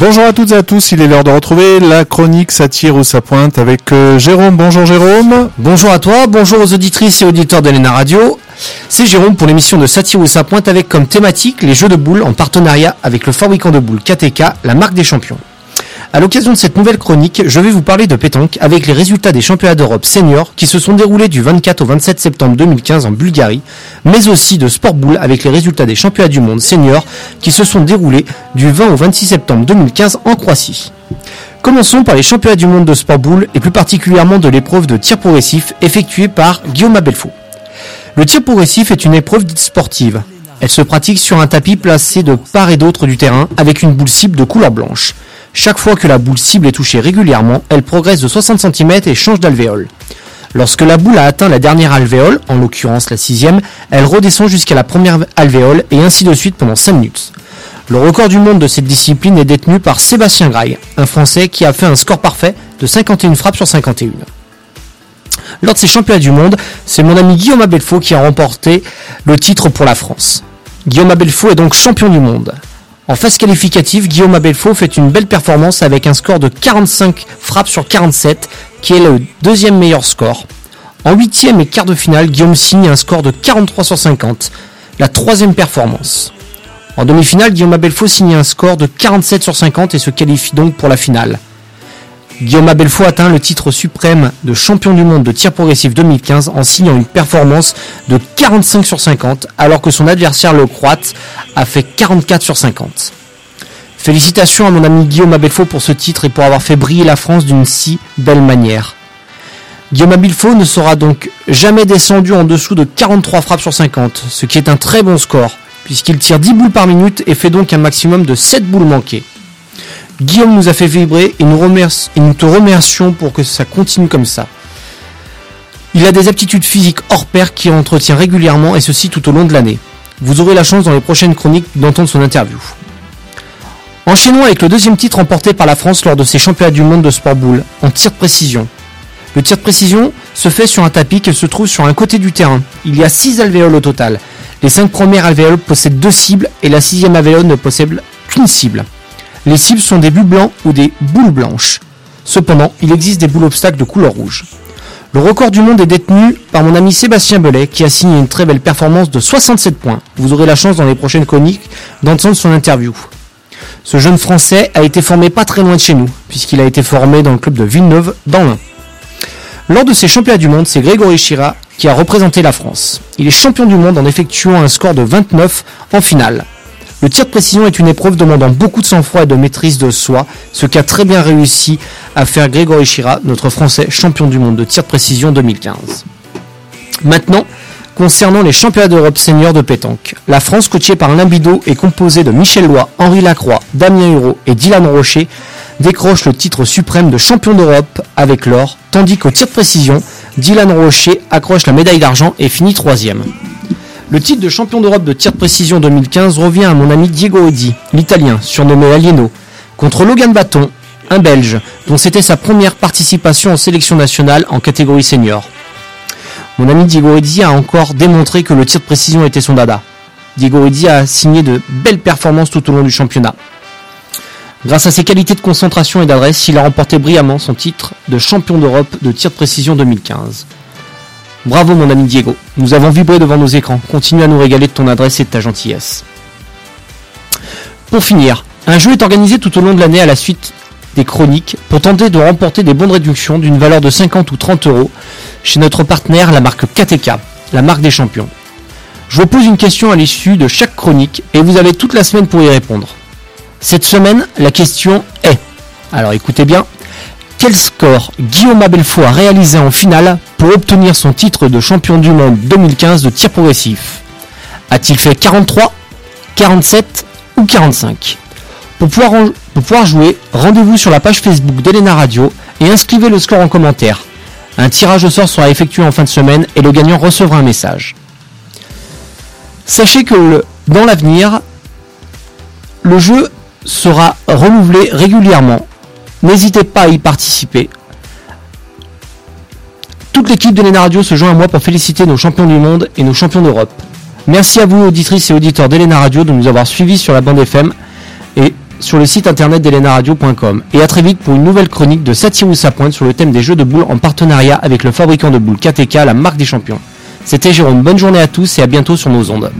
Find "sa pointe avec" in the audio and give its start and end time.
3.04-3.92, 10.26-10.88